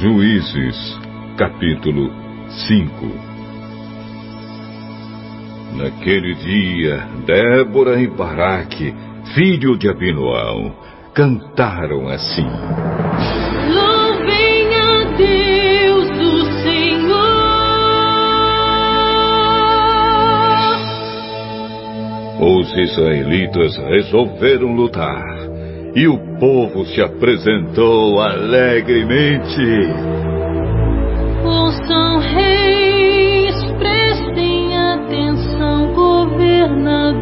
Juízes, 0.00 0.76
capítulo 1.38 2.10
5 2.68 3.06
Naquele 5.74 6.34
dia, 6.34 6.98
Débora 7.24 7.98
e 7.98 8.06
Baraque, 8.06 8.94
filho 9.34 9.78
de 9.78 9.88
Abinoão, 9.88 10.76
cantaram 11.14 12.08
assim. 12.08 12.46
Louvem 13.72 14.74
a 14.74 15.04
Deus 15.16 16.10
o 16.10 16.44
Senhor. 16.60 17.16
Os 22.38 22.76
israelitas 22.76 23.78
resolveram 23.78 24.74
lutar 24.74 25.35
e 25.96 26.06
o 26.06 26.18
povo 26.38 26.84
se 26.84 27.00
apresentou 27.00 28.20
alegremente. 28.20 29.62
Ouçam 31.42 32.18
reis, 32.18 33.54
prestem 33.78 34.76
atenção, 34.76 35.94
governadores. 35.94 37.16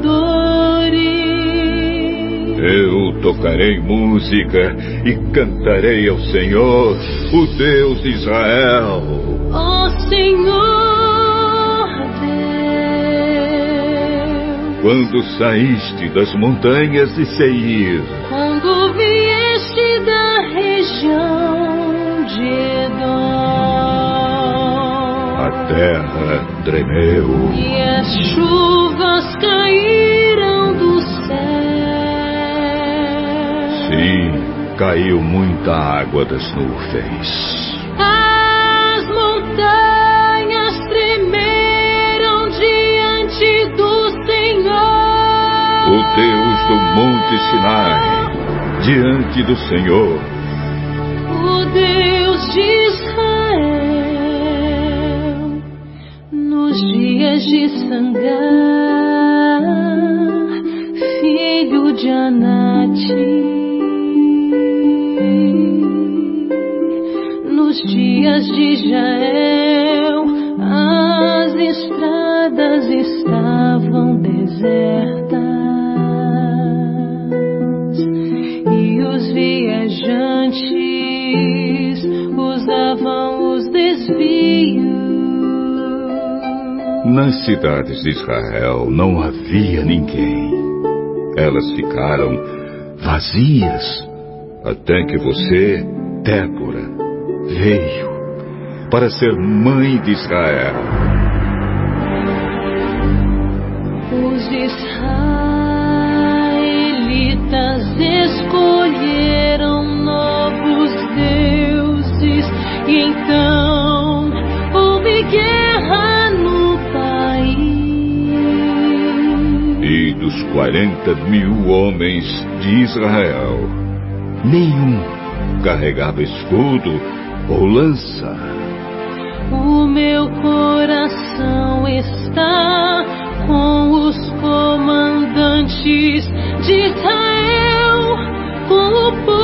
Eu 2.59 3.21
tocarei 3.23 3.79
música 3.79 4.75
e 5.05 5.15
cantarei 5.33 6.09
ao 6.09 6.19
Senhor, 6.19 6.97
o 7.33 7.47
Deus 7.57 8.03
de 8.03 8.09
Israel. 8.09 9.05
Ó 9.53 9.89
Senhor 10.09 10.75
Deus, 12.21 12.75
Quando 14.83 15.23
saíste 15.39 16.09
das 16.09 16.35
montanhas 16.35 17.15
de 17.15 17.25
Seir, 17.37 18.03
quando 18.85 18.93
vieste 18.95 20.01
da 20.01 20.41
região 20.53 22.25
de 22.27 22.49
Edom. 22.85 23.25
a 25.39 25.51
terra 25.69 26.47
tremeu. 26.65 27.53
E 27.55 27.81
as 27.81 28.07
chuvas 28.31 29.37
caíram 29.37 30.75
do 30.75 31.01
céu. 31.01 31.37
Sim, 33.89 34.77
caiu 34.77 35.21
muita 35.21 35.75
água 35.75 36.25
das 36.25 36.55
nuvens. 36.55 37.79
As 37.99 39.07
montanhas 39.09 40.79
tremeram 40.89 42.51
diante 42.51 43.67
do 43.77 44.11
Senhor. 44.27 45.05
O 45.87 46.03
Deus 46.17 46.67
do 46.69 46.77
Monte 46.97 47.39
Sinai, 47.51 48.34
diante 48.85 49.43
do 49.45 49.57
Senhor, 49.57 50.21
O 51.31 51.65
Deus 51.73 52.53
de 52.53 52.61
Israel, 52.89 53.63
nos 56.31 56.79
dias 56.93 57.43
de 57.47 57.69
Sangar, 57.89 59.63
filho 61.21 61.93
de 61.95 62.11
Anati, 62.11 63.15
nos 67.51 67.83
dias 67.91 68.47
de 68.49 68.77
Jael, 68.91 70.27
as 70.61 71.55
estradas 71.55 72.87
estavam 72.91 74.17
desertas 74.17 75.24
nas 87.05 87.45
cidades 87.45 88.03
de 88.03 88.11
Israel 88.11 88.91
não 88.91 89.23
havia 89.23 89.85
ninguém. 89.85 90.53
Elas 91.37 91.71
ficaram 91.73 92.39
vazias 92.97 94.09
até 94.65 95.05
que 95.05 95.19
você, 95.19 95.85
Débora, 96.23 96.91
veio 97.47 98.09
para 98.91 99.11
ser 99.11 99.33
mãe 99.37 100.01
de 100.03 100.13
Israel. 100.13 100.75
Os 104.13 104.51
israelitas 104.51 105.24
40 120.55 121.15
mil 121.29 121.69
homens 121.69 122.25
de 122.61 122.85
Israel. 122.85 123.59
Nenhum 124.45 125.03
carregava 125.65 126.23
escudo 126.23 126.93
ou 127.51 127.67
lança. 127.67 128.37
O 129.51 129.85
meu 129.89 130.31
coração 130.31 131.89
está 131.89 133.05
com 133.49 133.91
os 134.07 134.17
comandantes 134.41 136.25
de 136.65 136.73
Israel, 136.73 138.17
com 138.69 139.09
o 139.09 139.25
povo. 139.27 139.44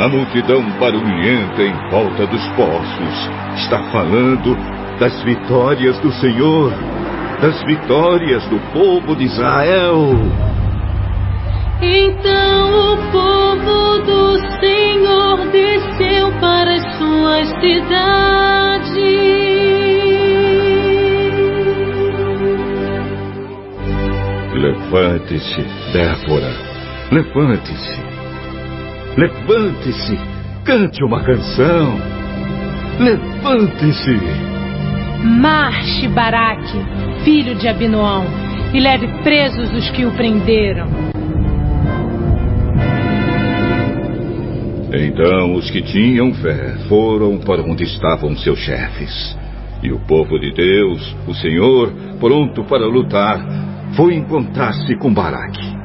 A 0.00 0.08
multidão 0.08 0.62
barulhenta 0.78 1.62
em 1.62 1.90
volta 1.90 2.26
dos 2.26 2.42
poços 2.52 3.30
está 3.56 3.78
falando 3.92 4.56
das 4.98 5.22
vitórias 5.24 5.98
do 5.98 6.10
Senhor, 6.12 6.72
das 7.42 7.62
vitórias 7.64 8.42
do 8.46 8.58
povo 8.72 9.14
de 9.14 9.24
Israel. 9.24 10.14
Então 11.82 12.92
o 12.92 12.96
povo 13.12 13.98
do 14.06 14.38
Senhor 14.58 15.38
desceu 15.52 16.32
para 16.40 16.76
as 16.76 16.96
suas 16.96 17.48
cidades. 17.60 18.80
Levante-se, 24.54 25.62
Débora. 25.92 26.54
Levante-se. 27.12 28.19
Levante-se. 29.20 30.18
Cante 30.64 31.04
uma 31.04 31.22
canção. 31.22 31.94
Levante-se. 32.98 34.18
Marche, 35.22 36.08
Baraque, 36.08 36.78
filho 37.22 37.54
de 37.54 37.68
Abinoão, 37.68 38.24
e 38.72 38.80
leve 38.80 39.08
presos 39.22 39.74
os 39.74 39.90
que 39.90 40.06
o 40.06 40.12
prenderam. 40.12 40.86
Então 44.90 45.52
os 45.52 45.70
que 45.70 45.82
tinham 45.82 46.32
fé 46.32 46.78
foram 46.88 47.40
para 47.40 47.60
onde 47.60 47.84
estavam 47.84 48.34
seus 48.38 48.58
chefes. 48.60 49.38
E 49.82 49.92
o 49.92 49.98
povo 50.06 50.38
de 50.38 50.50
Deus, 50.54 51.14
o 51.28 51.34
Senhor, 51.34 51.92
pronto 52.18 52.64
para 52.64 52.86
lutar, 52.86 53.38
foi 53.94 54.14
encontrar-se 54.14 54.96
com 54.96 55.12
Baraque. 55.12 55.78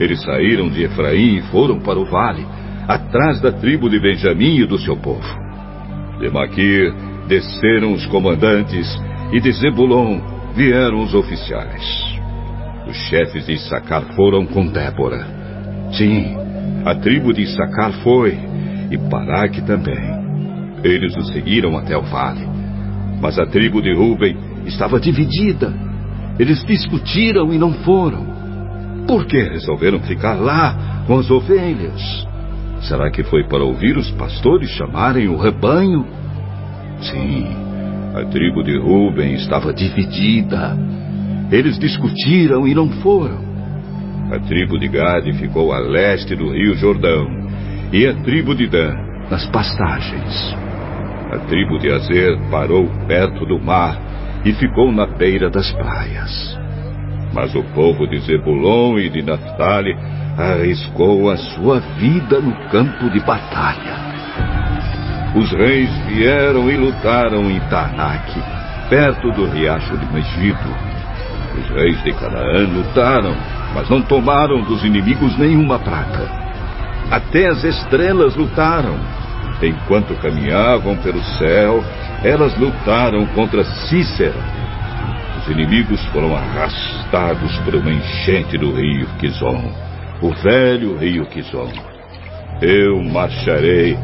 Eles 0.00 0.20
saíram 0.24 0.68
de 0.68 0.82
Efraim 0.82 1.36
e 1.36 1.42
foram 1.42 1.78
para 1.78 2.00
o 2.00 2.04
vale, 2.04 2.44
atrás 2.86 3.40
da 3.40 3.52
tribo 3.52 3.88
de 3.88 4.00
Benjamim 4.00 4.58
e 4.58 4.66
do 4.66 4.78
seu 4.78 4.96
povo. 4.96 5.28
De 6.18 6.30
Maquir 6.30 6.92
desceram 7.28 7.92
os 7.92 8.06
comandantes 8.06 8.86
e 9.32 9.40
de 9.40 9.52
Zebulon 9.52 10.20
vieram 10.54 11.00
os 11.00 11.14
oficiais. 11.14 12.12
Os 12.86 12.96
chefes 13.08 13.46
de 13.46 13.52
Issacar 13.52 14.02
foram 14.14 14.44
com 14.44 14.66
Débora. 14.66 15.26
Sim, 15.92 16.36
a 16.84 16.94
tribo 16.94 17.32
de 17.32 17.42
Issacar 17.42 17.92
foi, 18.02 18.38
e 18.90 18.96
Baraque 18.96 19.62
também. 19.62 20.22
Eles 20.84 21.16
o 21.16 21.22
seguiram 21.32 21.78
até 21.78 21.96
o 21.96 22.02
vale. 22.02 22.46
Mas 23.20 23.38
a 23.38 23.46
tribo 23.46 23.80
de 23.80 23.94
Ruben 23.94 24.36
estava 24.66 24.98
dividida. 24.98 25.72
Eles 26.38 26.64
discutiram 26.64 27.52
e 27.52 27.58
não 27.58 27.72
foram. 27.72 28.26
Por 29.06 29.26
que 29.26 29.40
resolveram 29.40 30.00
ficar 30.00 30.34
lá 30.34 31.04
com 31.06 31.18
as 31.18 31.30
ovelhas? 31.30 32.26
Será 32.82 33.10
que 33.10 33.22
foi 33.24 33.44
para 33.44 33.62
ouvir 33.62 33.96
os 33.96 34.10
pastores 34.12 34.70
chamarem 34.70 35.28
o 35.28 35.36
rebanho? 35.36 36.04
Sim, 37.00 37.46
a 38.14 38.24
tribo 38.26 38.62
de 38.62 38.76
Ruben 38.78 39.34
estava 39.34 39.72
dividida. 39.72 40.76
Eles 41.50 41.78
discutiram 41.78 42.66
e 42.66 42.74
não 42.74 42.88
foram. 43.00 43.40
A 44.32 44.38
tribo 44.40 44.78
de 44.78 44.88
Gade 44.88 45.32
ficou 45.34 45.72
a 45.72 45.78
leste 45.78 46.34
do 46.34 46.50
rio 46.50 46.74
Jordão 46.74 47.26
e 47.92 48.06
a 48.06 48.14
tribo 48.22 48.54
de 48.54 48.66
Dan 48.66 48.94
nas 49.30 49.46
pastagens. 49.46 50.54
A 51.30 51.38
tribo 51.46 51.78
de 51.78 51.90
Azer 51.90 52.38
parou 52.50 52.86
perto 53.06 53.46
do 53.46 53.58
mar 53.58 53.98
e 54.44 54.52
ficou 54.52 54.92
na 54.92 55.06
beira 55.06 55.48
das 55.48 55.70
praias. 55.72 56.58
Mas 57.32 57.54
o 57.54 57.62
povo 57.74 58.06
de 58.06 58.18
Zebulon 58.20 58.98
e 58.98 59.08
de 59.08 59.22
Naphtali 59.22 59.96
arriscou 60.36 61.30
a 61.30 61.36
sua 61.36 61.80
vida 61.98 62.40
no 62.40 62.52
campo 62.68 63.08
de 63.10 63.20
batalha. 63.20 64.12
Os 65.34 65.50
reis 65.52 65.90
vieram 66.08 66.70
e 66.70 66.76
lutaram 66.76 67.50
em 67.50 67.58
Tanak, 67.70 68.32
perto 68.90 69.30
do 69.32 69.46
riacho 69.46 69.96
de 69.96 70.06
Megido. 70.12 70.76
Os 71.58 71.68
reis 71.70 72.02
de 72.02 72.12
Canaã 72.12 72.66
lutaram, 72.68 73.34
mas 73.74 73.88
não 73.88 74.02
tomaram 74.02 74.62
dos 74.62 74.84
inimigos 74.84 75.36
nenhuma 75.38 75.78
prata. 75.78 76.28
Até 77.10 77.48
as 77.48 77.64
estrelas 77.64 78.36
lutaram. 78.36 78.96
Enquanto 79.62 80.14
caminhavam 80.20 80.96
pelo 80.96 81.22
céu, 81.38 81.82
elas 82.22 82.56
lutaram 82.58 83.24
contra 83.28 83.64
Cícera, 83.64 84.34
os 85.42 85.48
inimigos 85.48 86.00
foram 86.06 86.36
arrastados 86.36 87.58
por 87.64 87.74
uma 87.74 87.90
enchente 87.90 88.56
do 88.56 88.72
rio 88.72 89.06
Kizon, 89.18 89.72
o 90.20 90.30
velho 90.34 90.96
rio 90.98 91.26
Kizon. 91.26 91.68
Eu 92.60 93.02
marcharei, 93.02 93.98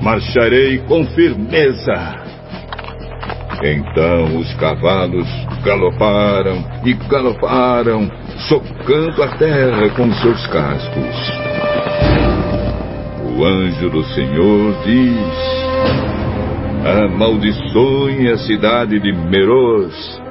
marcharei 0.00 0.78
com 0.86 1.04
firmeza. 1.06 2.24
Então 3.64 4.36
os 4.36 4.54
cavalos 4.54 5.26
galoparam 5.64 6.64
e 6.84 6.92
galoparam, 6.92 8.08
socando 8.48 9.22
a 9.24 9.36
terra 9.38 9.88
com 9.96 10.12
seus 10.14 10.46
cascos. 10.46 11.16
O 13.36 13.44
anjo 13.44 13.90
do 13.90 14.04
Senhor 14.04 14.84
diz: 14.84 15.66
Amaldiçoem 17.02 18.28
a 18.30 18.38
cidade 18.38 19.00
de 19.00 19.12
Meroz 19.12 20.25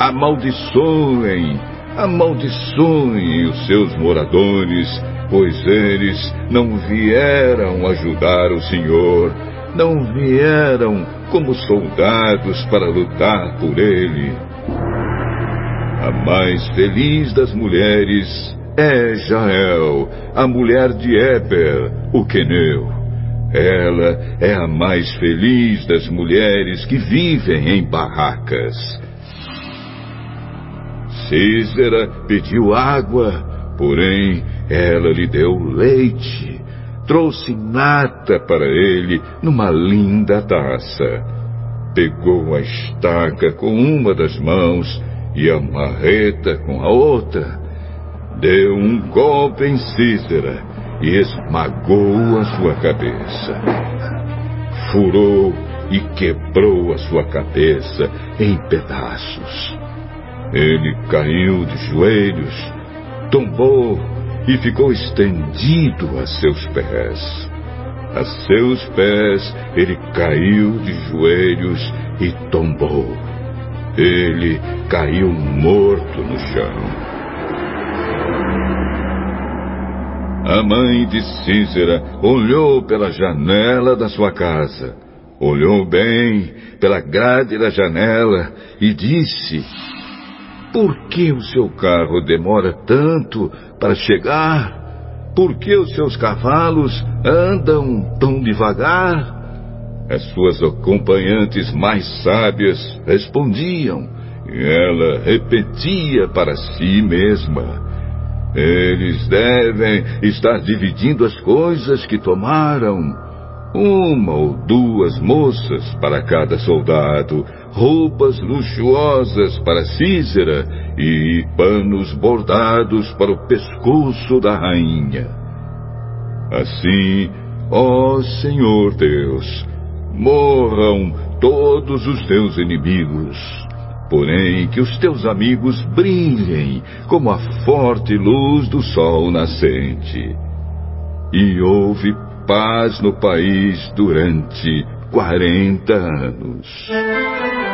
amaldiçoem, 0.00 1.60
amaldiçoem 1.94 3.44
os 3.50 3.66
seus 3.66 3.94
moradores, 3.98 4.88
pois 5.28 5.54
eles 5.66 6.34
não 6.50 6.78
vieram 6.88 7.86
ajudar 7.86 8.50
o 8.50 8.62
Senhor, 8.62 9.30
não 9.76 10.10
vieram 10.14 11.06
como 11.30 11.52
soldados 11.52 12.64
para 12.70 12.88
lutar 12.88 13.58
por 13.58 13.78
ele. 13.78 14.32
A 16.02 16.10
mais 16.24 16.66
feliz 16.70 17.34
das 17.34 17.52
mulheres 17.52 18.56
é 18.78 19.14
Jael, 19.16 20.08
a 20.34 20.46
mulher 20.46 20.94
de 20.94 21.14
Eber, 21.14 21.92
o 22.14 22.24
queneu. 22.24 22.88
Ela 23.52 24.18
é 24.40 24.54
a 24.54 24.66
mais 24.66 25.14
feliz 25.16 25.84
das 25.86 26.08
mulheres 26.08 26.86
que 26.86 26.96
vivem 26.96 27.68
em 27.68 27.84
barracas. 27.84 28.74
Císera 31.30 32.08
pediu 32.26 32.74
água, 32.74 33.72
porém 33.78 34.42
ela 34.68 35.12
lhe 35.12 35.28
deu 35.28 35.56
leite. 35.62 36.60
Trouxe 37.06 37.54
nata 37.54 38.40
para 38.40 38.66
ele 38.66 39.22
numa 39.40 39.70
linda 39.70 40.42
taça. 40.42 41.24
Pegou 41.94 42.52
a 42.54 42.60
estaca 42.60 43.52
com 43.52 43.72
uma 43.72 44.12
das 44.12 44.36
mãos 44.40 45.00
e 45.36 45.48
a 45.48 45.60
marreta 45.60 46.56
com 46.66 46.82
a 46.82 46.88
outra. 46.88 47.60
Deu 48.40 48.74
um 48.74 48.98
golpe 49.08 49.64
em 49.64 49.76
Císera 49.76 50.64
e 51.00 51.10
esmagou 51.10 52.40
a 52.40 52.44
sua 52.56 52.74
cabeça. 52.74 53.60
Furou 54.90 55.54
e 55.92 56.00
quebrou 56.16 56.92
a 56.92 56.98
sua 56.98 57.24
cabeça 57.24 58.10
em 58.40 58.56
pedaços. 58.68 59.78
Ele 60.52 60.96
caiu 61.08 61.64
de 61.64 61.76
joelhos, 61.90 62.72
tombou 63.30 63.98
e 64.48 64.56
ficou 64.58 64.90
estendido 64.92 66.18
a 66.18 66.26
seus 66.26 66.66
pés. 66.68 67.50
A 68.14 68.24
seus 68.24 68.84
pés 68.96 69.56
ele 69.76 69.96
caiu 70.12 70.78
de 70.80 70.92
joelhos 71.08 71.94
e 72.20 72.32
tombou. 72.50 73.16
Ele 73.96 74.60
caiu 74.88 75.28
morto 75.30 76.20
no 76.20 76.38
chão. 76.38 77.10
A 80.46 80.62
mãe 80.64 81.06
de 81.06 81.22
Cícera 81.44 82.02
olhou 82.22 82.82
pela 82.82 83.12
janela 83.12 83.94
da 83.94 84.08
sua 84.08 84.32
casa, 84.32 84.96
olhou 85.38 85.84
bem 85.84 86.52
pela 86.80 87.00
grade 87.00 87.56
da 87.56 87.70
janela 87.70 88.52
e 88.80 88.92
disse: 88.92 89.64
por 90.72 91.08
que 91.08 91.32
o 91.32 91.40
seu 91.40 91.68
carro 91.70 92.20
demora 92.20 92.72
tanto 92.86 93.50
para 93.78 93.94
chegar? 93.94 95.32
Por 95.34 95.56
que 95.58 95.76
os 95.76 95.94
seus 95.94 96.16
cavalos 96.16 97.04
andam 97.24 98.16
tão 98.18 98.40
devagar? 98.40 99.38
As 100.08 100.22
suas 100.30 100.60
acompanhantes 100.62 101.72
mais 101.72 102.04
sábias 102.22 103.00
respondiam, 103.06 104.08
e 104.52 104.58
ela 104.60 105.20
repetia 105.20 106.26
para 106.28 106.56
si 106.56 107.00
mesma: 107.02 107.80
Eles 108.54 109.28
devem 109.28 110.04
estar 110.22 110.58
dividindo 110.58 111.24
as 111.24 111.38
coisas 111.40 112.04
que 112.06 112.18
tomaram 112.18 112.98
uma 113.74 114.32
ou 114.32 114.66
duas 114.66 115.18
moças 115.20 115.94
para 116.00 116.22
cada 116.22 116.58
soldado, 116.58 117.46
roupas 117.72 118.38
luxuosas 118.40 119.58
para 119.60 119.84
Císera 119.84 120.66
e 120.98 121.44
panos 121.56 122.12
bordados 122.14 123.12
para 123.14 123.30
o 123.30 123.46
pescoço 123.46 124.40
da 124.40 124.56
rainha. 124.56 125.28
Assim, 126.52 127.30
ó 127.70 128.20
Senhor 128.40 128.94
Deus, 128.96 129.66
morram 130.12 131.14
todos 131.40 132.06
os 132.06 132.26
teus 132.26 132.58
inimigos. 132.58 133.38
Porém, 134.10 134.66
que 134.66 134.80
os 134.80 134.98
teus 134.98 135.24
amigos 135.24 135.80
brilhem 135.94 136.82
como 137.06 137.30
a 137.30 137.38
forte 137.64 138.16
luz 138.16 138.68
do 138.68 138.82
sol 138.82 139.30
nascente. 139.30 140.36
E 141.32 141.60
houve 141.60 142.12
paz 142.44 143.00
no 143.00 143.12
país 143.12 143.92
durante 143.94 144.84
40 145.12 145.94
anos. 145.94 146.88